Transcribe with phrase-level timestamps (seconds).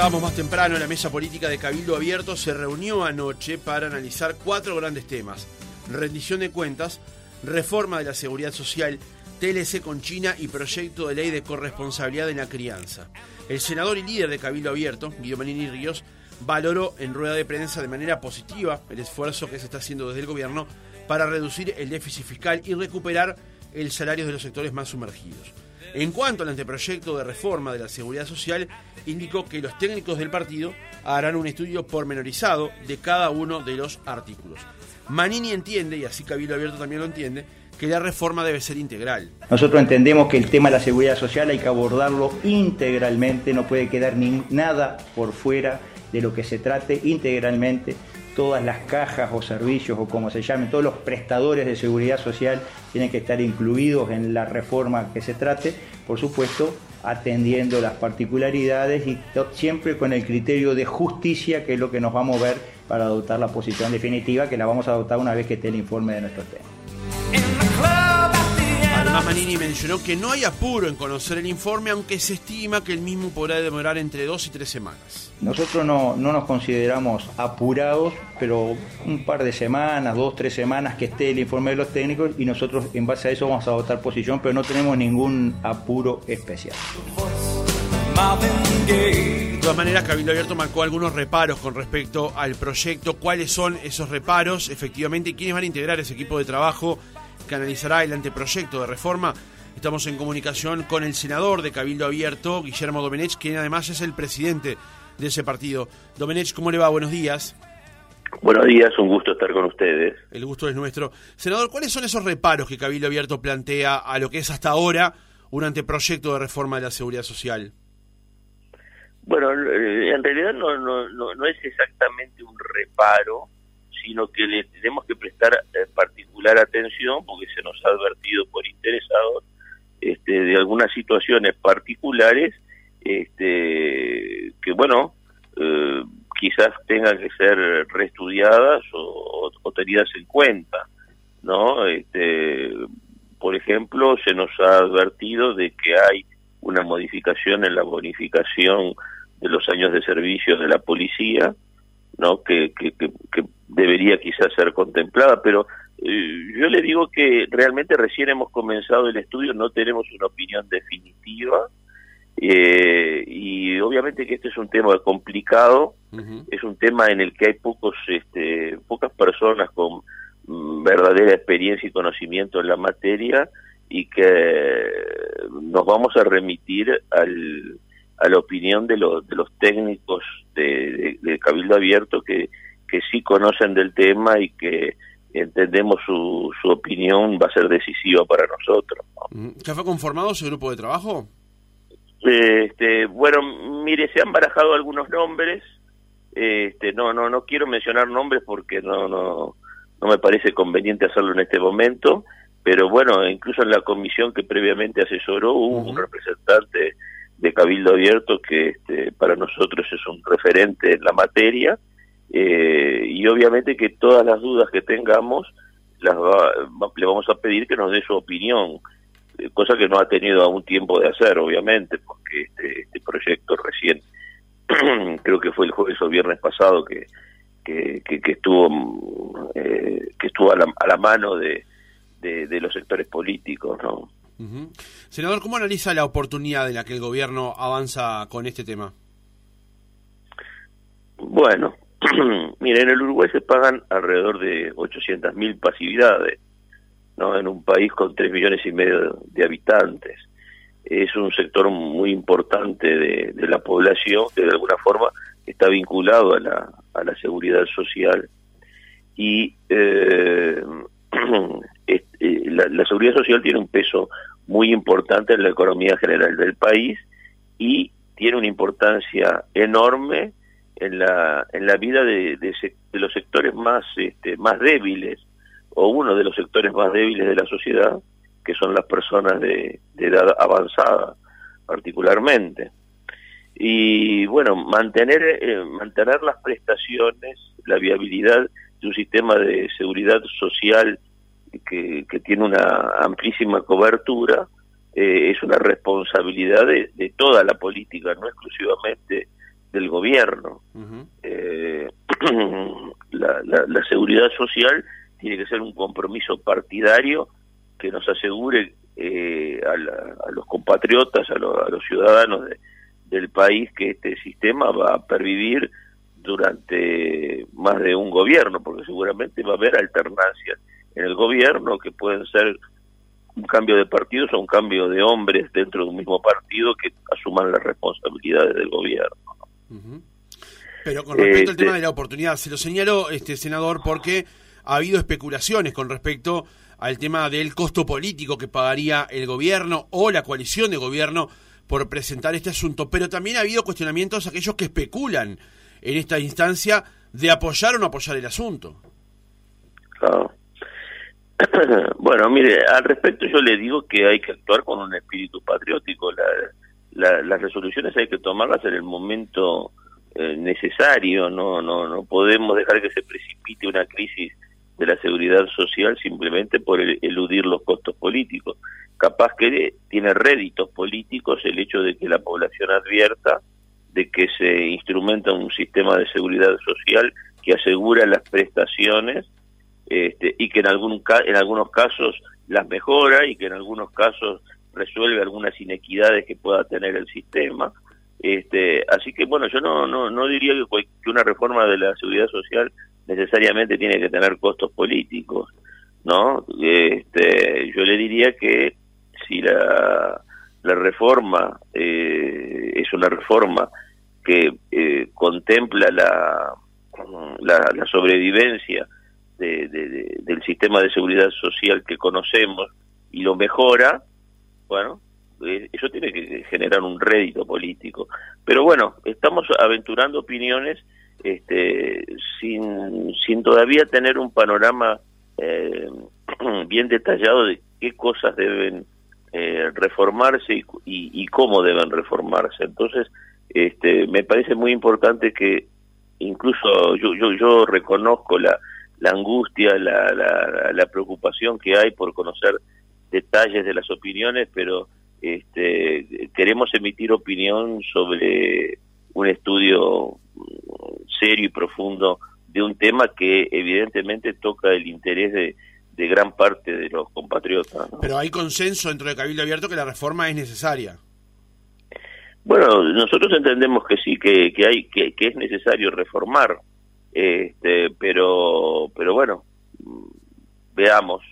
[0.00, 4.74] comentábamos más temprano, la mesa política de Cabildo Abierto se reunió anoche para analizar cuatro
[4.76, 5.46] grandes temas.
[5.90, 7.00] Rendición de cuentas,
[7.42, 8.98] reforma de la seguridad social,
[9.40, 13.08] TLC con China y proyecto de ley de corresponsabilidad en la crianza.
[13.50, 16.02] El senador y líder de Cabildo Abierto, Guido Manini Ríos,
[16.46, 20.20] valoró en rueda de prensa de manera positiva el esfuerzo que se está haciendo desde
[20.20, 20.66] el gobierno
[21.08, 23.36] para reducir el déficit fiscal y recuperar
[23.74, 25.52] el salario de los sectores más sumergidos.
[25.94, 28.68] En cuanto al anteproyecto de reforma de la seguridad social,
[29.06, 30.72] indicó que los técnicos del partido
[31.04, 34.60] harán un estudio pormenorizado de cada uno de los artículos.
[35.08, 37.44] Manini entiende, y así Cabildo Abierto también lo entiende,
[37.78, 39.30] que la reforma debe ser integral.
[39.50, 43.88] Nosotros entendemos que el tema de la seguridad social hay que abordarlo integralmente, no puede
[43.88, 45.80] quedar ni nada por fuera
[46.12, 47.96] de lo que se trate integralmente
[48.40, 52.62] todas las cajas o servicios o como se llamen, todos los prestadores de seguridad social
[52.90, 55.74] tienen que estar incluidos en la reforma que se trate,
[56.06, 59.18] por supuesto atendiendo las particularidades y
[59.52, 62.56] siempre con el criterio de justicia que es lo que nos va a mover
[62.88, 65.74] para adoptar la posición definitiva que la vamos a adoptar una vez que esté el
[65.76, 66.79] informe de nuestro tema.
[69.12, 72.92] Además, Manini mencionó que no hay apuro en conocer el informe, aunque se estima que
[72.92, 75.32] el mismo podrá demorar entre dos y tres semanas.
[75.40, 81.06] Nosotros no, no nos consideramos apurados, pero un par de semanas, dos, tres semanas que
[81.06, 84.00] esté el informe de los técnicos y nosotros en base a eso vamos a votar
[84.00, 86.76] posición, pero no tenemos ningún apuro especial.
[88.86, 93.14] De todas maneras, Cabildo Abierto marcó algunos reparos con respecto al proyecto.
[93.14, 94.68] ¿Cuáles son esos reparos?
[94.68, 97.00] Efectivamente, ¿quiénes van a integrar ese equipo de trabajo
[97.50, 99.34] que analizará el anteproyecto de reforma?
[99.74, 104.14] Estamos en comunicación con el senador de Cabildo Abierto, Guillermo Domenech, quien además es el
[104.14, 104.76] presidente
[105.18, 105.88] de ese partido.
[106.16, 106.88] Domenech, ¿cómo le va?
[106.88, 107.56] Buenos días.
[108.40, 110.14] Buenos días, un gusto estar con ustedes.
[110.30, 111.10] El gusto es nuestro.
[111.34, 115.14] Senador, ¿cuáles son esos reparos que Cabildo Abierto plantea a lo que es hasta ahora
[115.50, 117.72] un anteproyecto de reforma de la seguridad social?
[119.22, 123.48] Bueno, en realidad no, no, no, es exactamente un reparo,
[124.04, 125.50] sino que le tenemos que prestar
[126.50, 129.44] particular atención porque se nos ha advertido por interesados
[130.00, 132.54] este, de algunas situaciones particulares
[133.02, 135.14] este, que, bueno,
[135.56, 136.02] eh,
[136.38, 140.86] quizás tengan que ser reestudiadas o, o, tenidas en cuenta,
[141.42, 141.86] ¿no?
[141.86, 142.70] Este,
[143.38, 146.24] por ejemplo, se nos ha advertido de que hay
[146.60, 148.94] una modificación en la bonificación
[149.40, 151.54] de los años de servicio de la policía,
[152.18, 152.42] ¿no?
[152.42, 152.92] Que, que,
[153.68, 155.66] debería quizás ser contemplada, pero
[156.02, 161.68] yo le digo que realmente recién hemos comenzado el estudio, no tenemos una opinión definitiva,
[162.42, 165.94] eh, y obviamente que este es un tema complicado,
[166.50, 170.02] es un tema en el que hay pocos, este, pocas personas con
[170.46, 173.48] mm, verdadera experiencia y conocimiento en la materia
[173.90, 174.90] y que
[175.50, 177.78] nos vamos a remitir al,
[178.16, 180.24] a la opinión de, los de los técnicos
[180.54, 182.48] de, Cabildo Abierto que,
[182.88, 184.96] que sí conocen del tema y que
[185.32, 189.04] entendemos su, su opinión va a ser decisiva para nosotros.
[189.64, 191.26] ¿Ya fue conformado ese grupo de trabajo?
[192.20, 193.40] Este, bueno,
[193.84, 195.62] mire, se han barajado algunos nombres.
[196.32, 199.56] Este, no, no, no quiero mencionar nombres porque no, no,
[200.00, 202.24] no me parece conveniente hacerlo en este momento.
[202.62, 206.94] Pero bueno, incluso en la comisión que previamente asesoró hubo un representante
[207.38, 211.78] de Cabildo Abierto que este, para nosotros es un referente en la materia
[212.32, 215.46] eh, y obviamente que todas las dudas que tengamos
[216.00, 216.16] las
[216.96, 218.78] le vamos a pedir que nos dé su opinión
[219.38, 223.56] eh, cosa que no ha tenido aún tiempo de hacer obviamente porque este, este proyecto
[223.56, 224.00] recién
[225.22, 227.06] creo que fue el jueves o viernes pasado que
[227.62, 231.64] que, que, estuvo eh, que estuvo a la, a la mano de,
[232.20, 234.08] de, de los sectores políticos no
[235.10, 238.94] Senador, ¿cómo analiza la oportunidad en la que el gobierno avanza con este tema?
[241.18, 241.74] Bueno,
[242.60, 246.38] miren, en el Uruguay se pagan alrededor de 800.000 mil pasividades,
[247.16, 247.38] ¿no?
[247.38, 250.18] En un país con 3 millones y medio de habitantes.
[250.84, 255.10] Es un sector muy importante de, la población que de alguna forma
[255.46, 258.28] está vinculado a la, a la seguridad social.
[259.14, 260.62] Y eh,
[261.86, 262.04] eh,
[262.46, 264.08] la, la, seguridad social tiene un peso
[264.46, 266.98] muy importante en la economía general del país
[267.58, 270.32] y tiene una importancia enorme
[270.80, 275.20] en la en la vida de, de, los sectores más este, más débiles
[275.70, 277.98] o uno de los sectores más débiles de la sociedad
[278.44, 281.14] que son las personas de, edad avanzada
[281.66, 282.70] particularmente.
[283.54, 288.48] Y bueno mantener eh, mantener las prestaciones la viabilidad
[288.80, 290.98] de un sistema de seguridad social
[291.68, 294.46] que, tiene una amplísima cobertura,
[294.94, 299.28] eh, es una responsabilidad de, toda la política, no exclusivamente
[299.72, 300.62] del gobierno.
[301.22, 301.88] Eh,
[303.10, 304.84] la, seguridad social
[305.18, 307.28] tiene que ser un compromiso partidario
[307.78, 312.48] que nos asegure eh, a, los compatriotas, a, los ciudadanos
[313.06, 315.70] del país que este sistema va a pervivir
[316.16, 320.58] durante más de un gobierno, porque seguramente va a haber alternancias
[320.94, 322.58] en el gobierno que pueden ser
[323.36, 326.92] un cambio de partidos o un cambio de hombres dentro de un mismo partido que
[327.12, 329.16] asuman las responsabilidades del gobierno.
[330.84, 334.26] Pero con respecto al tema este de la oportunidad, se lo señalo, este senador, porque
[334.64, 336.46] ha habido especulaciones con respecto
[336.78, 341.28] al tema del costo político que pagaría el gobierno o la coalición de gobierno
[341.66, 345.38] por presentar este asunto, pero también ha habido cuestionamientos a aquellos que especulan
[345.82, 348.80] en esta instancia de apoyar o no apoyar el asunto.
[349.98, 350.32] Claro.
[351.98, 356.10] bueno, mire, al respecto yo le digo que hay que actuar con un espíritu patriótico.
[357.00, 359.72] Las resoluciones hay que tomarlas en el momento
[360.14, 364.32] eh, necesario, no, no, no podemos dejar que se precipite una crisis
[364.76, 368.56] de la seguridad social simplemente por eludir los costos políticos.
[368.96, 373.40] Capaz que tiene réditos políticos el hecho de que la población advierta
[373.92, 377.12] de que se instrumenta un sistema de seguridad social
[377.42, 379.26] que asegura las prestaciones
[379.86, 384.40] este, y que en, algún, en algunos casos las mejora y que en algunos casos
[384.74, 387.72] resuelve algunas inequidades que pueda tener el sistema.
[388.18, 391.96] Este, así que bueno, yo no, no, no diría que, que una reforma de la
[391.96, 392.70] seguridad social
[393.06, 395.52] necesariamente tiene que tener costos políticos,
[396.04, 396.44] ¿no?
[396.60, 398.76] Este, yo le diría que
[399.26, 400.20] si la,
[400.62, 403.68] la reforma eh, es una reforma
[404.24, 406.52] que eh, contempla la,
[407.40, 408.86] la, sobrevivencia
[409.38, 412.68] del sistema de seguridad social que conocemos
[413.10, 414.02] y lo mejora,
[414.70, 415.00] bueno,
[415.44, 418.08] eh, eso tiene que generar un rédito político.
[418.44, 420.78] Pero bueno, estamos aventurando opiniones
[421.24, 422.06] este,
[422.38, 425.00] sin, sin todavía tener un panorama
[425.38, 425.88] eh,
[426.68, 428.86] bien detallado de qué cosas deben
[429.32, 432.64] eh, reformarse y, cómo deben reformarse.
[432.64, 433.08] Entonces,
[433.48, 435.66] este, me parece muy importante que
[436.20, 438.56] incluso yo, yo, yo reconozco la,
[439.00, 442.54] la angustia, la, la, la preocupación que hay por conocer
[443.10, 444.88] detalles de las opiniones, pero
[445.20, 448.78] este, queremos emitir opinión sobre
[449.12, 450.16] un estudio
[451.18, 452.18] serio y profundo
[452.48, 455.56] de un tema que evidentemente toca el interés de,
[455.92, 457.88] de gran parte de los compatriotas.
[458.00, 460.96] Pero hay consenso dentro de Cabildo Abierto que la reforma es necesaria.
[462.44, 466.56] Bueno, nosotros entendemos que sí, que, que hay que, que es necesario reformar,
[467.12, 469.44] este, pero pero bueno,
[470.74, 471.22] veamos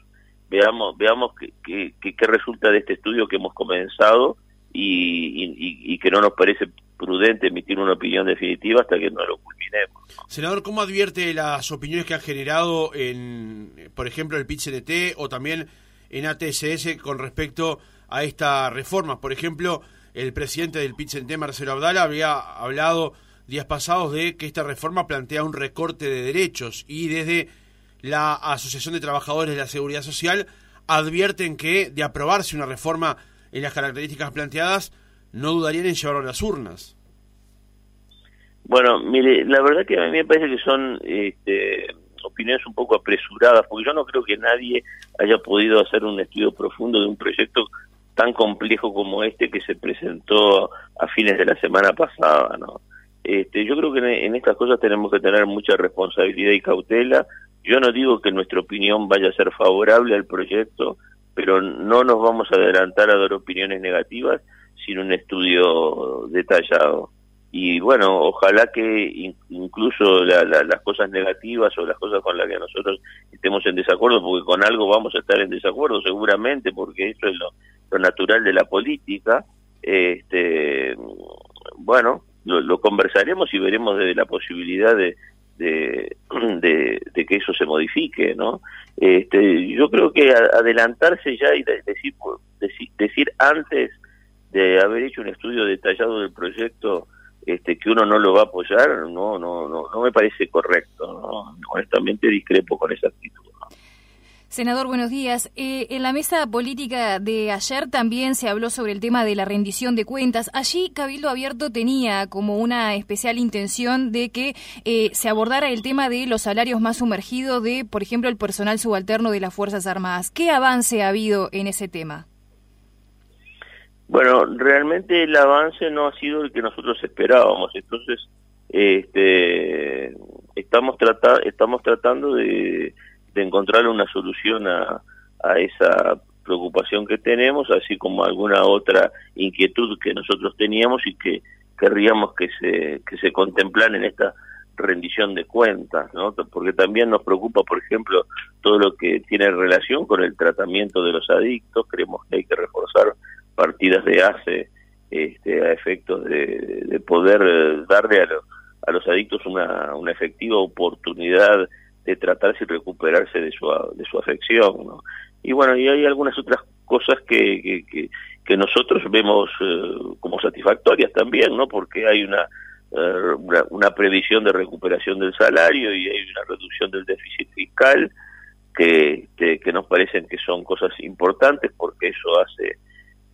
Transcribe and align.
veamos 0.49 0.97
veamos 0.97 1.33
qué 1.65 1.95
que, 2.01 2.27
resulta 2.27 2.71
de 2.71 2.79
este 2.79 2.95
estudio 2.95 3.27
que 3.27 3.37
hemos 3.37 3.55
comenzado 3.55 4.37
y, 4.73 5.55
y, 5.93 5.99
que 5.99 6.11
no 6.11 6.21
nos 6.21 6.35
parece 6.35 6.69
prudente 6.97 7.49
emitir 7.49 7.79
una 7.79 7.95
opinión 7.95 8.27
definitiva 8.27 8.83
hasta 8.83 8.99
que 8.99 9.11
no 9.11 9.25
lo 9.27 9.39
culminemos. 9.39 10.03
Senador, 10.29 10.63
¿cómo 10.63 10.83
advierte 10.83 11.33
las 11.33 11.73
opiniones 11.73 12.05
que 12.05 12.15
ha 12.15 12.21
generado 12.21 12.95
en, 12.95 13.91
por 13.95 14.07
ejemplo, 14.07 14.37
el 14.37 14.47
PIT-CNT 14.47 15.15
o 15.17 15.29
también 15.29 15.69
en 16.11 16.27
ATSS 16.27 16.97
con 17.01 17.19
respecto 17.19 17.79
a 18.09 18.25
esta 18.25 18.71
reforma? 18.71 19.21
Por 19.21 19.33
ejemplo, 19.33 19.81
el 20.15 20.33
presidente 20.33 20.81
del 20.81 20.95
PIT-CNT, 20.95 21.39
Marcelo 21.39 21.73
Abdala, 21.73 22.03
había 22.03 22.39
hablado 22.39 23.15
días 23.47 23.65
pasados 23.65 24.13
de 24.13 24.37
que 24.37 24.47
esta 24.47 24.63
reforma 24.63 25.07
plantea 25.07 25.43
un 25.43 25.55
recorte 25.55 26.05
de 26.09 26.23
derechos 26.23 26.85
y 26.87 27.09
desde 27.09 27.49
la 28.01 28.35
Asociación 28.35 28.95
de 28.95 29.01
Trabajadores 29.01 29.55
de 29.55 29.61
la 29.61 29.67
Seguridad 29.67 30.03
Social 30.03 30.47
advierten 30.87 31.57
que 31.57 31.91
de 31.91 32.03
aprobarse 32.03 32.57
una 32.57 32.67
reforma 32.67 33.17
en 33.53 33.63
las 33.63 33.75
características 33.75 34.31
planteadas, 34.31 34.93
no 35.33 35.53
dudarían 35.53 35.87
en 35.87 35.95
llevarlo 35.95 36.21
a 36.21 36.25
las 36.25 36.43
urnas. 36.43 36.97
Bueno, 38.65 39.01
mire, 39.01 39.45
la 39.45 39.63
verdad 39.63 39.87
que 39.87 39.99
a 39.99 40.07
mí 40.07 40.13
me 40.13 40.25
parece 40.25 40.49
que 40.49 40.63
son 40.63 41.01
este, 41.03 41.87
opiniones 42.23 42.67
un 42.67 42.75
poco 42.75 42.97
apresuradas, 42.97 43.67
porque 43.69 43.87
yo 43.87 43.95
no 43.95 44.05
creo 44.05 44.23
que 44.23 44.37
nadie 44.37 44.85
haya 45.19 45.39
podido 45.39 45.81
hacer 45.81 46.05
un 46.05 46.21
estudio 46.21 46.53
profundo 46.53 47.01
de 47.01 47.07
un 47.07 47.17
proyecto 47.17 47.67
tan 48.15 48.33
complejo 48.33 48.93
como 48.93 49.23
este 49.25 49.51
que 49.51 49.61
se 49.61 49.75
presentó 49.75 50.71
a 50.99 51.07
fines 51.15 51.39
de 51.39 51.47
la 51.47 51.59
semana 51.61 51.93
pasada, 51.93 52.57
¿no? 52.59 52.81
Este, 53.25 53.65
yo 53.65 53.77
creo 53.77 53.93
que 53.93 54.27
en 54.27 54.35
estas 54.35 54.57
cosas 54.57 54.81
tenemos 54.81 55.11
que 55.11 55.21
tener 55.21 55.47
mucha 55.47 55.77
responsabilidad 55.77 56.53
y 56.53 56.61
cautela. 56.61 57.27
Yo 57.69 57.81
no 57.81 57.93
digo 57.93 58.21
que 58.21 58.33
nuestra 58.33 58.61
opinión 58.61 59.09
vaya 59.09 59.29
a 59.29 59.33
ser 59.33 59.53
favorable 59.53 60.15
al 60.15 60.25
proyecto, 60.25 60.97
pero 61.35 61.61
no 61.61 62.03
nos 62.03 62.19
vamos 62.19 62.49
a 62.51 62.57
adelantar 62.57 63.11
a 63.11 63.19
dar 63.19 63.35
opiniones 63.35 63.83
negativas 63.83 64.41
sin 64.87 64.99
un 64.99 65.13
estudio 65.13 66.29
detallado. 66.31 67.11
Y 67.53 67.79
bueno, 67.81 68.23
ojalá 68.23 68.69
que 68.73 69.35
incluso 69.51 70.25
las 70.25 70.81
cosas 70.83 71.11
negativas 71.11 71.77
o 71.77 71.85
las 71.85 71.99
cosas 71.99 72.23
con 72.23 72.39
las 72.39 72.49
que 72.49 72.59
nosotros 72.59 73.01
estemos 73.33 73.65
en 73.67 73.75
desacuerdo, 73.75 74.23
porque 74.23 74.47
con 74.47 74.65
algo 74.65 74.89
vamos 74.89 75.15
a 75.15 75.19
estar 75.19 75.39
en 75.39 75.51
desacuerdo 75.51 76.01
seguramente, 76.01 76.73
porque 76.73 77.11
eso 77.11 77.27
es 77.27 77.35
lo, 77.39 77.99
natural 77.99 78.45
de 78.45 78.53
la 78.55 78.65
política, 78.65 79.45
este, 79.83 80.97
bueno, 81.77 82.23
lo, 82.47 82.81
conversaremos 82.81 83.53
y 83.53 83.59
veremos 83.59 83.99
de 83.99 84.15
la 84.15 84.25
posibilidad 84.25 84.97
de, 84.97 85.17
de, 85.59 86.17
de, 86.61 87.01
que 87.15 87.37
eso 87.37 87.53
se 87.53 87.65
modifique, 87.65 88.35
¿no? 88.35 88.61
Este, 88.97 89.69
yo 89.69 89.91
creo 89.91 90.13
que 90.13 90.31
adelantarse 90.31 91.37
ya 91.37 91.55
y 91.55 91.63
decir, 91.63 92.15
decir, 92.61 92.89
decir 92.99 93.33
antes 93.39 93.91
de 94.51 94.81
haber 94.81 95.05
hecho 95.05 95.21
un 95.21 95.29
estudio 95.29 95.65
detallado 95.65 96.21
del 96.21 96.33
proyecto 96.33 97.07
este, 97.47 97.79
que 97.79 97.91
uno 97.91 98.05
no 98.05 98.19
lo 98.19 98.35
va 98.35 98.41
a 98.41 98.45
apoyar, 98.45 98.89
no, 99.09 99.39
no, 99.39 99.69
no, 99.69 99.85
no 99.93 100.03
me 100.03 100.13
parece 100.13 100.49
correcto. 100.49 101.07
¿no? 101.07 101.57
Honestamente 101.73 102.29
discrepo 102.29 102.79
con 102.79 102.93
esa 102.93 103.09
actitud. 103.09 103.48
Senador, 104.49 104.87
buenos 104.87 105.11
días. 105.11 105.53
Eh, 105.57 105.89
en 105.91 106.03
la 106.03 106.15
mesa 106.15 106.47
política 106.47 107.19
de 107.19 107.51
ayer 107.51 107.91
también 107.91 108.35
se 108.35 108.49
habló 108.49 108.71
sobre 108.71 108.93
el 108.93 109.01
tema 109.01 109.27
de 109.27 109.35
la 109.35 109.45
rendición 109.45 109.95
de 109.95 110.07
cuentas. 110.07 110.51
Allí 110.55 110.91
Cabildo 110.95 111.29
Abierto 111.29 111.71
tenía 111.71 112.29
como 112.29 112.57
una 112.57 112.95
especial 112.95 113.37
intención 113.37 114.11
de 114.11 114.31
que 114.31 114.55
eh, 114.87 115.11
se 115.13 115.29
abordara 115.29 115.69
el 115.69 115.83
tema 115.83 116.09
de 116.09 116.27
los 116.27 116.43
salarios 116.43 116.81
más 116.81 116.97
sumergidos 116.97 117.63
de, 117.63 117.85
por 117.85 118.03
ejemplo, 118.03 118.31
el 118.31 118.39
personal 118.39 118.79
subalterno 118.79 119.31
de 119.31 119.41
las 119.41 119.53
Fuerzas 119.55 119.87
Armadas. 119.87 120.31
¿Qué 120.31 120.51
avance 120.51 121.03
ha 121.03 121.11
habido 121.11 121.51
en 121.53 121.67
ese 121.67 121.87
tema? 121.87 122.27
Bueno, 124.09 124.47
realmente 124.47 125.25
el 125.25 125.37
avance 125.37 125.91
no 125.91 126.07
ha 126.07 126.19
sido 126.19 126.43
el 126.43 126.53
que 126.53 126.63
nosotros 126.63 126.97
esperábamos, 127.05 127.71
entonces 127.75 128.27
este, 128.71 130.17
estamos, 130.57 130.97
trata, 130.97 131.37
estamos 131.45 131.83
tratando 131.83 132.35
de, 132.35 132.95
de 133.39 133.45
encontrar 133.45 133.87
una 133.87 134.05
solución 134.13 134.67
a, 134.67 135.01
a 135.43 135.59
esa 135.59 136.21
preocupación 136.45 137.07
que 137.07 137.19
tenemos, 137.19 137.71
así 137.71 137.97
como 137.97 138.25
alguna 138.25 138.65
otra 138.65 139.13
inquietud 139.37 139.99
que 140.03 140.15
nosotros 140.15 140.57
teníamos 140.57 141.07
y 141.07 141.15
que 141.15 141.43
querríamos 141.79 142.35
que 142.35 142.49
se, 142.59 143.01
que 143.09 143.17
se 143.19 143.31
contemplan 143.31 143.95
en 143.95 144.05
esta 144.05 144.35
rendición 144.77 145.35
de 145.35 145.45
cuentas, 145.45 146.13
¿no? 146.15 146.33
Porque 146.33 146.73
también 146.73 147.11
nos 147.11 147.23
preocupa, 147.23 147.63
por 147.63 147.79
ejemplo, 147.79 148.27
todo 148.61 148.79
lo 148.79 148.97
que 148.97 149.21
tiene 149.21 149.51
relación 149.51 150.07
con 150.07 150.23
el 150.23 150.37
tratamiento 150.37 151.03
de 151.03 151.13
los 151.13 151.29
adictos. 151.31 151.87
Creemos 151.89 152.25
que 152.27 152.37
hay 152.37 152.45
que 152.45 152.57
reforzar 152.57 153.15
partidas 153.55 154.05
de 154.05 154.23
ACE 154.23 154.69
este, 155.11 155.63
a 155.63 155.73
efectos 155.73 156.25
de, 156.25 157.01
poder 157.07 157.43
eh, 157.43 157.85
darle 157.89 158.23
a, 158.23 158.29
a 158.87 158.93
los 158.93 159.07
adictos 159.07 159.45
una, 159.47 159.95
una 159.95 160.13
efectiva 160.13 160.57
oportunidad 160.57 161.69
de 162.09 162.17
tratarse 162.17 162.65
y 162.65 162.67
recuperarse 162.67 163.39
de 163.39 163.51
su, 163.53 163.67
de 163.95 164.05
su 164.05 164.19
afección, 164.19 164.87
¿no? 164.87 165.03
Y 165.43 165.53
bueno, 165.53 165.77
y 165.77 165.89
hay 165.89 166.07
algunas 166.07 166.39
otras 166.39 166.63
cosas 166.87 167.19
que, 167.29 167.85
que, 167.87 168.09
que, 168.45 168.57
nosotros 168.57 169.03
vemos 169.11 169.51
eh, 169.61 170.17
como 170.21 170.41
satisfactorias 170.41 171.13
también, 171.13 171.55
¿no? 171.55 171.69
Porque 171.69 172.09
hay 172.09 172.25
una, 172.25 172.49
eh, 172.93 173.35
una, 173.37 173.63
una, 173.69 173.91
previsión 173.91 174.43
de 174.45 174.53
recuperación 174.53 175.19
del 175.19 175.35
salario 175.35 175.95
y 175.95 176.09
hay 176.09 176.31
una 176.31 176.45
reducción 176.49 176.91
del 176.91 177.05
déficit 177.05 177.53
fiscal 177.53 178.11
que, 178.75 179.29
que, 179.37 179.73
nos 179.73 179.87
parecen 179.87 180.27
que 180.27 180.39
son 180.39 180.65
cosas 180.65 180.93
importantes 181.01 181.71
porque 181.77 182.09
eso 182.09 182.41
hace 182.41 182.79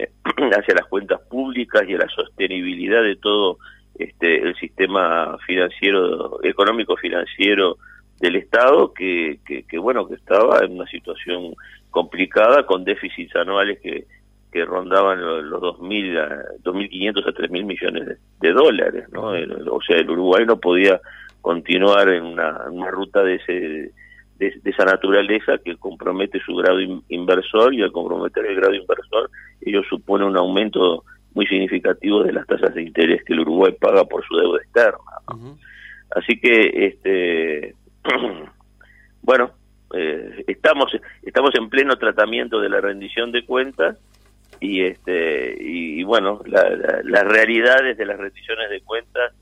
eh, 0.00 0.10
hacia 0.58 0.74
las 0.74 0.88
cuentas 0.88 1.20
públicas 1.30 1.84
y 1.86 1.94
a 1.94 1.98
la 1.98 2.08
sostenibilidad 2.08 3.04
de 3.04 3.16
todo 3.16 3.58
este 3.96 4.38
el 4.38 4.56
sistema 4.56 5.38
financiero 5.46 6.42
económico 6.42 6.96
financiero 6.96 7.78
del 8.20 8.36
Estado 8.36 8.92
que, 8.92 9.40
que, 9.44 9.78
bueno 9.78 10.06
que 10.06 10.14
estaba 10.14 10.60
en 10.64 10.72
una 10.72 10.86
situación 10.86 11.54
complicada 11.90 12.64
con 12.64 12.84
déficits 12.84 13.34
anuales 13.36 13.80
que, 13.80 14.06
que 14.52 14.64
rondaban 14.64 15.20
los 15.20 15.60
2.000 15.60 16.62
2.500 16.62 17.26
a 17.26 17.32
3.000 17.32 17.64
millones 17.64 18.18
de, 18.40 18.52
dólares 18.52 19.06
no 19.12 19.32
o 19.72 19.82
sea 19.82 19.98
el 19.98 20.10
Uruguay 20.10 20.44
no 20.46 20.58
podía 20.58 21.00
continuar 21.40 22.08
en 22.08 22.24
una, 22.24 22.68
una 22.70 22.90
ruta 22.90 23.22
de 23.22 23.34
ese 23.34 23.92
de, 24.38 24.60
esa 24.64 24.84
naturaleza 24.84 25.58
que 25.58 25.76
compromete 25.76 26.40
su 26.40 26.54
grado 26.54 26.80
inversor 27.08 27.74
y 27.74 27.82
al 27.82 27.92
comprometer 27.92 28.46
el 28.46 28.56
grado 28.56 28.74
inversor 28.74 29.30
ello 29.60 29.82
supone 29.88 30.24
un 30.24 30.36
aumento 30.36 31.04
muy 31.34 31.46
significativo 31.46 32.22
de 32.22 32.32
las 32.32 32.46
tasas 32.46 32.74
de 32.74 32.82
interés 32.82 33.24
que 33.24 33.32
el 33.32 33.40
Uruguay 33.40 33.72
paga 33.78 34.04
por 34.04 34.24
su 34.24 34.36
deuda 34.36 34.58
externa 34.62 34.98
así 36.14 36.38
que 36.38 36.86
este 36.86 37.74
bueno, 39.22 39.52
eh, 39.94 40.44
estamos 40.46 40.92
estamos 41.22 41.54
en 41.54 41.68
pleno 41.68 41.96
tratamiento 41.96 42.60
de 42.60 42.68
la 42.68 42.80
rendición 42.80 43.32
de 43.32 43.44
cuentas 43.44 43.96
y 44.60 44.82
este 44.82 45.56
y, 45.60 46.02
bueno 46.04 46.40
las 46.44 47.24
realidades 47.24 47.96
de 47.96 48.06
las 48.06 48.18
rendiciones 48.18 48.70
de 48.70 48.80
cuentas 48.80 49.32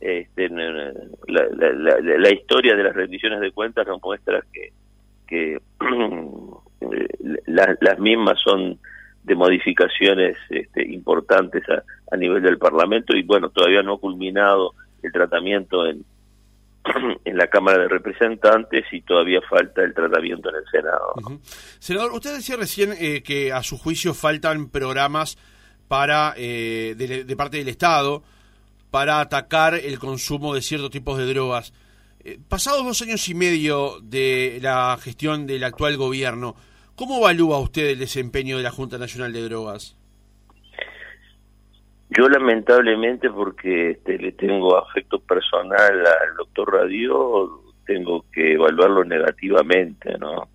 este, 0.00 0.48
la, 0.48 2.30
historia 2.30 2.74
de 2.74 2.82
las 2.82 2.94
rendiciones 2.94 3.40
de 3.40 3.52
cuentas 3.52 3.86
nos 3.86 4.02
muestra 4.02 4.42
que 4.52 4.72
que 5.26 5.58
las 7.46 7.98
mismas 7.98 8.40
son 8.40 8.78
de 9.22 9.34
modificaciones 9.34 10.36
este, 10.48 10.86
importantes 10.86 11.62
a, 11.68 11.82
a 12.10 12.16
nivel 12.16 12.42
del 12.42 12.58
Parlamento 12.58 13.14
y 13.14 13.22
bueno 13.22 13.50
todavía 13.50 13.82
no 13.82 13.94
ha 13.94 14.00
culminado 14.00 14.72
el 15.02 15.12
tratamiento 15.12 15.86
en 15.86 16.04
en 17.24 17.36
la 17.36 17.48
Cámara 17.48 17.82
de 17.82 17.88
Representantes 17.88 18.84
y 18.92 19.02
todavía 19.02 19.40
falta 19.48 19.82
el 19.82 19.94
tratamiento 19.94 20.48
en 20.50 20.56
el 20.56 20.64
Senado. 20.70 21.40
Senador, 21.78 22.12
usted 22.12 22.34
decía 22.34 22.56
recién 22.56 22.94
eh, 22.98 23.22
que 23.22 23.52
a 23.52 23.62
su 23.62 23.78
juicio 23.78 24.14
faltan 24.14 24.70
programas 24.70 25.36
para 25.88 26.34
eh, 26.36 26.94
de, 26.96 27.36
parte 27.36 27.58
del 27.58 27.68
Estado 27.68 28.22
para 28.90 29.20
atacar 29.20 29.74
el 29.74 29.98
consumo 29.98 30.54
de 30.54 30.62
ciertos 30.62 30.90
tipos 30.90 31.18
de 31.18 31.26
drogas. 31.26 31.72
Eh, 32.24 32.38
pasados 32.48 32.84
dos 32.84 33.02
años 33.02 33.28
y 33.28 33.34
medio 33.34 34.00
de 34.02 34.58
la 34.62 34.98
gestión 35.00 35.46
del 35.46 35.64
actual 35.64 35.96
gobierno, 35.96 36.56
¿cómo 36.94 37.18
evalúa 37.18 37.58
usted 37.58 37.88
el 37.88 37.98
desempeño 37.98 38.56
de 38.56 38.62
la 38.62 38.70
Junta 38.70 38.98
Nacional 38.98 39.32
de 39.32 39.42
Drogas? 39.42 39.96
Yo 42.10 42.28
lamentablemente, 42.28 43.30
porque 43.30 43.92
este, 43.92 44.18
le 44.18 44.32
tengo 44.32 44.76
afecto 44.76 45.20
personal 45.20 46.06
al 46.06 46.36
doctor 46.36 46.74
Radio, 46.74 47.60
tengo 47.86 48.24
que 48.32 48.54
evaluarlo 48.54 49.04
negativamente, 49.04 50.18
¿no? 50.18 50.48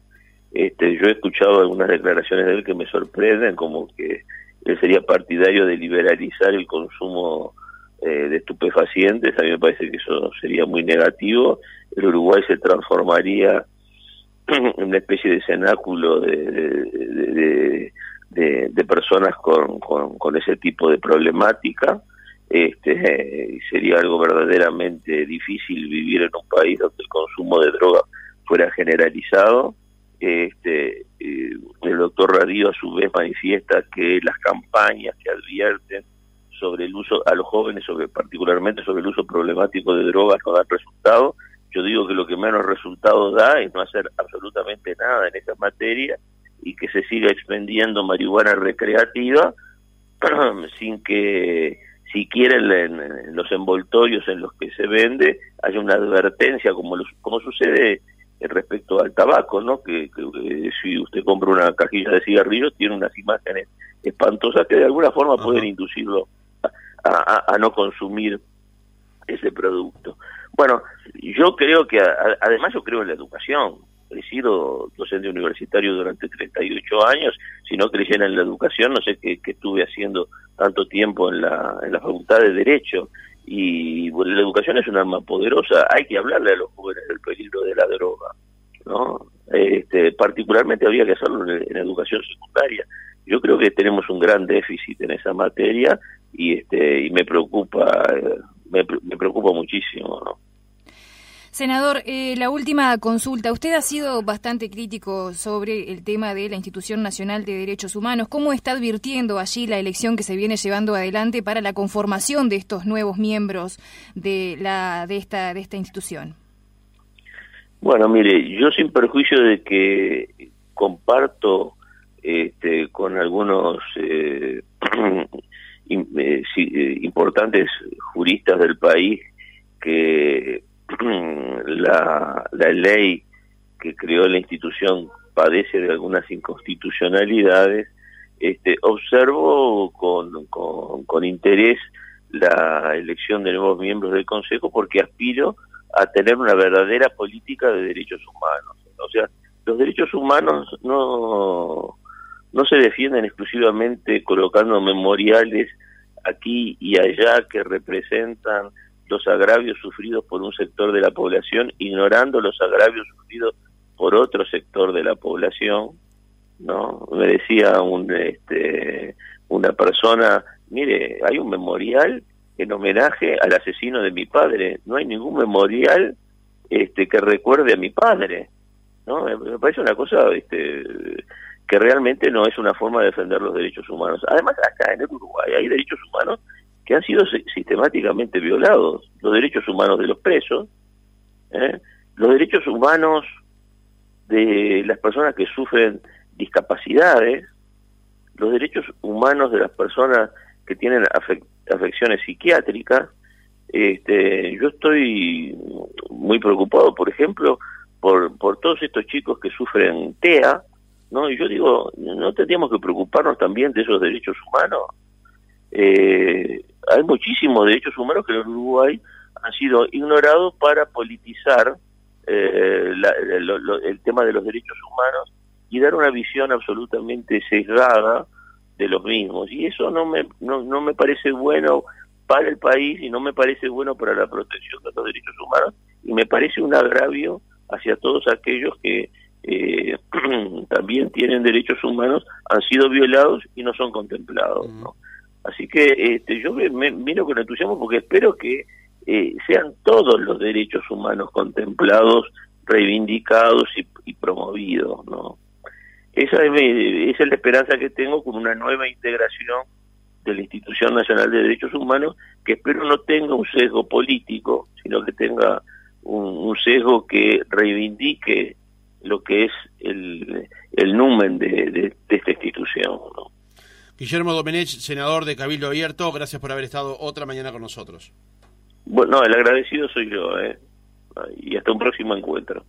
Este, 0.53 0.97
yo 0.97 1.07
he 1.07 1.11
escuchado 1.11 1.61
algunas 1.61 1.87
declaraciones 1.87 2.45
de 2.45 2.53
él 2.55 2.63
que 2.63 2.73
me 2.73 2.85
sorprenden, 2.87 3.55
como 3.55 3.87
que 3.95 4.23
él 4.65 4.79
sería 4.79 5.01
partidario 5.01 5.65
de 5.65 5.77
liberalizar 5.77 6.53
el 6.53 6.65
consumo 6.65 7.53
eh, 8.01 8.29
de 8.29 8.37
estupefacientes. 8.37 9.37
A 9.39 9.43
mí 9.43 9.51
me 9.51 9.59
parece 9.59 9.89
que 9.89 9.97
eso 9.97 10.31
sería 10.41 10.65
muy 10.65 10.83
negativo. 10.83 11.59
El 11.95 12.07
Uruguay 12.07 12.41
se 12.47 12.57
transformaría 12.57 13.65
en 14.47 14.83
una 14.83 14.97
especie 14.97 15.31
de 15.31 15.41
cenáculo 15.41 16.19
de 16.19 16.35
de, 16.35 17.93
personas 18.87 19.35
con, 19.41 19.79
con, 19.79 20.37
ese 20.37 20.57
tipo 20.57 20.89
de 20.89 20.97
problemática. 20.97 22.01
Este, 22.49 23.59
sería 23.69 23.97
algo 23.97 24.19
verdaderamente 24.19 25.25
difícil 25.25 25.89
vivir 25.89 26.21
en 26.21 26.29
un 26.39 26.47
país 26.47 26.77
donde 26.79 26.95
el 26.99 27.07
consumo 27.07 27.59
de 27.59 27.71
droga 27.71 28.01
fuera 28.45 28.71
generalizado. 28.71 29.75
Este, 30.19 31.01
eh, 31.19 31.57
el 31.81 31.97
doctor 31.97 32.37
Radio 32.37 32.69
a 32.69 32.73
su 32.73 32.93
vez 32.93 33.11
manifiesta 33.13 33.83
que 33.93 34.19
las 34.23 34.37
campañas 34.39 35.15
que 35.21 35.29
advierten 35.29 36.03
sobre 36.59 36.85
el 36.85 36.95
uso 36.95 37.21
a 37.27 37.35
los 37.35 37.45
jóvenes, 37.47 37.83
sobre 37.83 38.07
particularmente 38.07 38.83
sobre 38.83 39.01
el 39.01 39.07
uso 39.07 39.25
problemático 39.25 39.95
de 39.95 40.05
drogas, 40.05 40.39
no 40.45 40.53
dan 40.53 40.65
resultado. 40.69 41.35
Yo 41.71 41.83
digo 41.83 42.07
que 42.07 42.13
lo 42.13 42.25
que 42.25 42.37
menos 42.37 42.65
resultado 42.65 43.31
da 43.31 43.59
es 43.59 43.73
no 43.73 43.81
hacer 43.81 44.09
absolutamente 44.17 44.95
nada 44.97 45.27
en 45.27 45.35
esa 45.35 45.53
materia 45.55 46.17
y 46.65 46.75
que 46.75 46.89
se 46.89 47.03
siga 47.03 47.29
expendiendo 47.29 48.03
marihuana 48.03 48.55
recreativa 48.55 49.53
sin 50.79 51.01
que 51.03 51.79
siquiera 52.11 52.57
en, 52.57 53.35
los 53.35 53.49
envoltorios 53.51 54.27
en 54.27 54.41
los 54.41 54.51
que 54.53 54.71
se 54.71 54.87
vende 54.87 55.39
haya 55.61 55.79
una 55.79 55.93
advertencia 55.93 56.73
como 56.73 56.97
como 57.21 57.39
sucede 57.39 58.01
respecto 58.41 58.99
al 59.01 59.13
tabaco, 59.13 59.61
¿no? 59.61 59.81
Que, 59.81 60.09
si 60.81 60.99
usted 60.99 61.23
compra 61.23 61.51
una 61.51 61.73
cajilla 61.73 62.11
de 62.11 62.21
cigarrillos 62.21 62.75
tiene 62.75 62.95
unas 62.95 63.15
imágenes 63.17 63.69
espantosas 64.03 64.67
que 64.67 64.75
de 64.75 64.85
alguna 64.85 65.11
forma 65.11 65.37
pueden 65.37 65.65
inducirlo 65.65 66.27
a, 67.03 67.57
no 67.59 67.71
consumir 67.71 68.39
ese 69.27 69.51
producto. 69.51 70.17
Bueno, 70.53 70.81
yo 71.13 71.55
creo 71.55 71.85
que 71.85 71.99
además 72.41 72.73
yo 72.73 72.83
creo 72.83 73.01
en 73.03 73.09
la 73.09 73.13
educación 73.13 73.77
sido 74.23 74.91
docente 74.97 75.29
universitario 75.29 75.93
durante 75.93 76.27
38 76.27 77.07
años, 77.07 77.35
si 77.67 77.77
no 77.77 77.89
creyera 77.89 78.25
en 78.25 78.35
la 78.35 78.43
educación, 78.43 78.93
no 78.93 79.01
sé 79.01 79.17
qué, 79.21 79.39
estuve 79.45 79.83
haciendo 79.83 80.27
tanto 80.57 80.87
tiempo 80.87 81.29
en 81.31 81.41
la, 81.41 81.77
en 81.83 81.91
la 81.91 81.99
Facultad 81.99 82.39
de 82.39 82.53
Derecho. 82.53 83.09
Y 83.45 84.09
la 84.09 84.41
educación 84.41 84.77
es 84.77 84.87
una 84.87 85.01
arma 85.01 85.21
poderosa, 85.21 85.85
hay 85.93 86.05
que 86.05 86.17
hablarle 86.17 86.53
a 86.53 86.57
los 86.57 86.71
jóvenes 86.71 87.03
del 87.07 87.19
peligro 87.19 87.61
de 87.61 87.75
la 87.75 87.85
droga, 87.85 88.31
¿no? 88.85 89.27
Este, 89.51 90.11
particularmente 90.13 90.85
habría 90.85 91.05
que 91.05 91.11
hacerlo 91.11 91.47
en, 91.47 91.77
educación 91.77 92.21
secundaria. 92.23 92.85
Yo 93.27 93.39
creo 93.41 93.57
que 93.57 93.69
tenemos 93.69 94.09
un 94.09 94.19
gran 94.19 94.47
déficit 94.47 94.99
en 95.01 95.11
esa 95.11 95.33
materia 95.33 95.99
y 96.33 96.53
este 96.53 97.05
y 97.05 97.11
me 97.11 97.23
preocupa 97.23 98.03
eh, 98.15 98.39
me, 98.71 98.83
me 99.03 99.17
preocupa 99.17 99.53
muchísimo, 99.53 100.21
¿no? 100.25 100.39
Senador, 101.55 102.03
eh, 102.05 102.35
la 102.35 102.49
última 102.49 102.97
consulta. 102.97 103.53
Usted 103.53 103.75
ha 103.75 103.81
sido 103.81 104.21
bastante 104.23 104.69
crítico 104.69 105.33
sobre 105.33 105.89
el 105.93 106.03
tema 106.03 106.33
de 106.33 106.49
la 106.49 106.57
Institución 106.57 107.01
Nacional 107.01 107.45
de 107.45 107.53
Derechos 107.53 107.95
Humanos. 107.95 108.27
¿Cómo 108.27 108.51
está 108.51 108.71
advirtiendo 108.71 109.39
allí 109.39 109.65
la 109.65 109.79
elección 109.79 110.17
que 110.17 110.23
se 110.23 110.35
viene 110.35 110.57
llevando 110.57 110.95
adelante 110.95 111.41
para 111.41 111.61
la 111.61 111.71
conformación 111.71 112.49
de 112.49 112.57
estos 112.57 112.85
nuevos 112.85 113.17
miembros 113.17 113.79
de, 114.15 114.57
la, 114.59 115.05
de, 115.07 115.15
esta, 115.15 115.53
de 115.53 115.61
esta 115.61 115.77
institución? 115.77 116.35
Bueno, 117.79 118.09
mire, 118.09 118.49
yo 118.59 118.69
sin 118.71 118.91
perjuicio 118.91 119.41
de 119.41 119.61
que 119.61 120.49
comparto 120.73 121.75
este, 122.21 122.89
con 122.89 123.15
algunos 123.15 123.77
eh, 123.95 124.61
eh, 125.89 126.97
importantes 127.01 127.69
juristas 128.13 128.59
del 128.59 128.77
país 128.77 129.21
que 129.79 130.65
la, 131.65 132.47
la 132.51 132.71
ley 132.71 133.23
que 133.79 133.95
creó 133.95 134.27
la 134.27 134.37
institución 134.37 135.09
padece 135.33 135.79
de 135.79 135.91
algunas 135.91 136.29
inconstitucionalidades, 136.31 137.87
este, 138.39 138.77
observo 138.81 139.91
con, 139.91 140.45
con, 140.47 141.23
interés 141.23 141.77
la 142.29 142.95
elección 142.95 143.43
de 143.43 143.53
nuevos 143.53 143.79
miembros 143.79 144.11
del 144.13 144.25
Consejo 144.25 144.71
porque 144.71 145.01
aspiro 145.01 145.55
a 145.93 146.05
tener 146.07 146.35
una 146.35 146.53
verdadera 146.53 147.09
política 147.09 147.67
de 147.69 147.83
derechos 147.83 148.21
humanos. 148.27 148.77
O 148.97 149.09
sea, 149.09 149.29
los 149.65 149.77
derechos 149.77 150.13
humanos 150.13 150.67
no, 150.83 151.97
no 152.51 152.65
se 152.65 152.77
defienden 152.77 153.25
exclusivamente 153.25 154.23
colocando 154.23 154.81
memoriales 154.81 155.69
aquí 156.23 156.75
y 156.79 156.97
allá 156.97 157.47
que 157.49 157.63
representan 157.63 158.69
los 159.07 159.27
agravios 159.27 159.77
sufridos 159.81 160.25
por 160.25 160.41
un 160.41 160.53
sector 160.53 160.91
de 160.91 161.01
la 161.01 161.11
población, 161.11 161.71
ignorando 161.77 162.41
los 162.41 162.59
agravios 162.61 163.07
sufridos 163.15 163.55
por 163.95 164.15
otro 164.15 164.45
sector 164.45 164.93
de 164.93 165.03
la 165.03 165.15
población, 165.15 165.91
¿no? 166.59 167.07
Me 167.11 167.27
decía 167.27 167.81
un, 167.81 168.11
este, 168.13 169.15
una 169.49 169.73
persona, 169.73 170.43
mire, 170.69 171.19
hay 171.27 171.37
un 171.37 171.49
memorial 171.49 172.23
en 172.57 172.71
homenaje 172.71 173.37
al 173.41 173.53
asesino 173.53 174.01
de 174.01 174.11
mi 174.11 174.25
padre, 174.25 174.79
no 174.85 174.95
hay 174.95 175.05
ningún 175.05 175.37
memorial 175.37 176.15
este, 176.69 177.07
que 177.07 177.19
recuerde 177.19 177.73
a 177.73 177.77
mi 177.77 177.89
padre, 177.89 178.49
¿no? 179.05 179.25
Me, 179.25 179.59
parece 179.59 179.81
una 179.81 179.95
cosa 179.95 180.29
este, 180.33 180.83
que 181.67 181.79
realmente 181.79 182.31
no 182.31 182.45
es 182.45 182.57
una 182.57 182.73
forma 182.73 183.01
de 183.01 183.07
defender 183.07 183.41
los 183.41 183.53
derechos 183.53 183.87
humanos. 183.89 184.21
Además, 184.27 184.55
acá 184.59 184.93
en 184.93 185.01
el 185.01 185.07
Uruguay 185.09 185.53
hay 185.57 185.67
derechos 185.67 185.99
humanos 186.09 186.39
que 186.85 186.95
han 186.95 187.01
sido 187.01 187.25
sistemáticamente 187.53 188.39
violados, 188.39 189.09
los 189.21 189.33
derechos 189.33 189.67
humanos 189.67 189.99
de 189.99 190.07
los 190.07 190.19
presos, 190.19 190.67
¿eh? 191.51 191.79
los 192.15 192.29
derechos 192.29 192.65
humanos 192.67 193.25
de 194.27 194.83
las 194.85 194.99
personas 194.99 195.35
que 195.35 195.45
sufren 195.47 195.99
discapacidades, 196.35 197.45
los 198.35 198.51
derechos 198.51 198.85
humanos 199.01 199.51
de 199.51 199.59
las 199.59 199.71
personas 199.71 200.29
que 200.65 200.75
tienen 200.75 201.03
afecciones 201.71 202.21
psiquiátricas. 202.25 203.09
Este, 203.69 204.57
yo 204.59 204.69
estoy 204.69 205.57
muy 206.09 206.39
preocupado, 206.39 206.93
por 206.93 207.09
ejemplo, 207.09 207.59
por, 207.99 208.37
por 208.37 208.59
todos 208.59 208.81
estos 208.81 209.05
chicos 209.07 209.39
que 209.39 209.49
sufren 209.49 210.15
TEA, 210.19 210.61
¿no? 211.11 211.29
Y 211.29 211.37
yo 211.37 211.47
digo, 211.47 211.91
¿no 211.97 212.33
tendríamos 212.33 212.71
que 212.71 212.79
preocuparnos 212.79 213.37
también 213.37 213.71
de 213.71 213.81
esos 213.81 214.01
derechos 214.01 214.35
humanos? 214.47 214.81
Eh, 215.71 216.63
hay 216.91 217.03
muchísimos 217.03 217.65
derechos 217.65 217.97
humanos 217.97 218.25
que 218.25 218.33
en 218.33 218.47
Uruguay 218.47 218.99
han 219.41 219.51
sido 219.53 219.85
ignorados 219.91 220.55
para 220.55 220.85
politizar 220.85 221.75
eh, 222.27 222.93
el 223.83 223.99
tema 224.01 224.25
de 224.25 224.33
los 224.33 224.43
derechos 224.43 224.77
humanos 224.91 225.31
y 225.69 225.79
dar 225.79 225.95
una 225.95 226.09
visión 226.09 226.51
absolutamente 226.51 227.41
sesgada 227.49 228.25
de 228.77 228.87
los 228.87 229.03
mismos. 229.03 229.51
Y 229.51 229.65
eso 229.67 229.89
no 229.91 230.05
me, 230.05 230.27
no, 230.39 230.63
no 230.63 230.81
me 230.81 230.93
parece 230.93 231.31
bueno 231.31 231.83
para 232.27 232.47
el 232.47 232.57
país 232.57 232.99
y 233.01 233.09
no 233.09 233.19
me 233.19 233.33
parece 233.33 233.69
bueno 233.69 233.95
para 233.95 234.13
la 234.13 234.27
protección 234.27 234.81
de 234.83 234.91
los 234.95 235.05
derechos 235.05 235.35
humanos 235.39 235.73
y 236.03 236.13
me 236.13 236.25
parece 236.25 236.61
un 236.61 236.73
agravio 236.73 237.41
hacia 237.69 237.95
todos 237.97 238.27
aquellos 238.27 238.73
que 238.81 239.09
eh, 239.43 239.97
también 240.69 241.11
tienen 241.11 241.43
derechos 241.43 241.83
humanos, 241.83 242.25
han 242.49 242.61
sido 242.61 242.89
violados 242.89 243.43
y 243.55 243.63
no 243.63 243.73
son 243.73 243.91
contemplados. 243.91 244.67
¿no? 244.69 244.95
Así 245.45 245.67
que 245.67 246.15
este, 246.15 246.41
yo 246.41 246.53
me, 246.53 246.91
miro 246.91 247.25
con 247.25 247.37
entusiasmo 247.37 247.77
porque 247.77 247.97
espero 247.97 248.35
que 248.35 248.65
eh, 249.05 249.35
sean 249.45 249.73
todos 249.83 250.19
los 250.19 250.39
derechos 250.39 250.83
humanos 250.89 251.29
contemplados, 251.31 252.25
reivindicados 252.65 253.69
y, 254.05 254.13
promovidos, 254.15 255.05
¿no? 255.05 255.37
Esa 256.13 256.43
es, 256.45 256.51
esa 257.13 257.23
es 257.23 257.29
la 257.29 257.35
esperanza 257.35 257.77
que 257.77 257.89
tengo 257.89 258.23
con 258.23 258.35
una 258.35 258.55
nueva 258.55 258.87
integración 258.87 259.65
de 260.23 260.33
la 260.33 260.41
Institución 260.41 260.95
Nacional 260.95 261.29
de 261.29 261.43
Derechos 261.43 261.73
Humanos, 261.73 262.15
que 262.43 262.53
espero 262.53 262.83
no 262.85 262.97
tenga 262.99 263.35
un 263.35 263.45
sesgo 263.45 263.87
político, 263.87 264.69
sino 264.81 265.03
que 265.03 265.11
tenga 265.11 265.61
un, 266.01 266.55
sesgo 266.57 267.05
que 267.05 267.41
reivindique 267.49 268.55
lo 269.03 269.21
que 269.21 269.45
es 269.45 269.51
el, 269.79 270.47
el 270.71 270.97
numen 270.97 271.37
de, 271.37 271.93
de 272.07 272.15
esta 272.15 272.31
institución. 272.31 272.99
¿no? 273.15 273.34
Guillermo 273.97 274.33
Domenech, 274.33 274.67
senador 274.67 275.23
de 275.23 275.37
Cabildo 275.37 275.67
Abierto, 275.67 276.11
gracias 276.11 276.41
por 276.41 276.51
haber 276.51 276.65
estado 276.65 276.97
otra 276.99 277.25
mañana 277.25 277.51
con 277.51 277.61
nosotros. 277.61 278.11
Bueno, 278.85 279.23
el 279.23 279.33
agradecido 279.33 279.87
soy 279.89 280.09
yo, 280.11 280.37
¿eh? 280.39 280.59
Y 281.37 281.55
hasta 281.55 281.71
un 281.71 281.79
próximo 281.79 282.15
encuentro. 282.15 282.65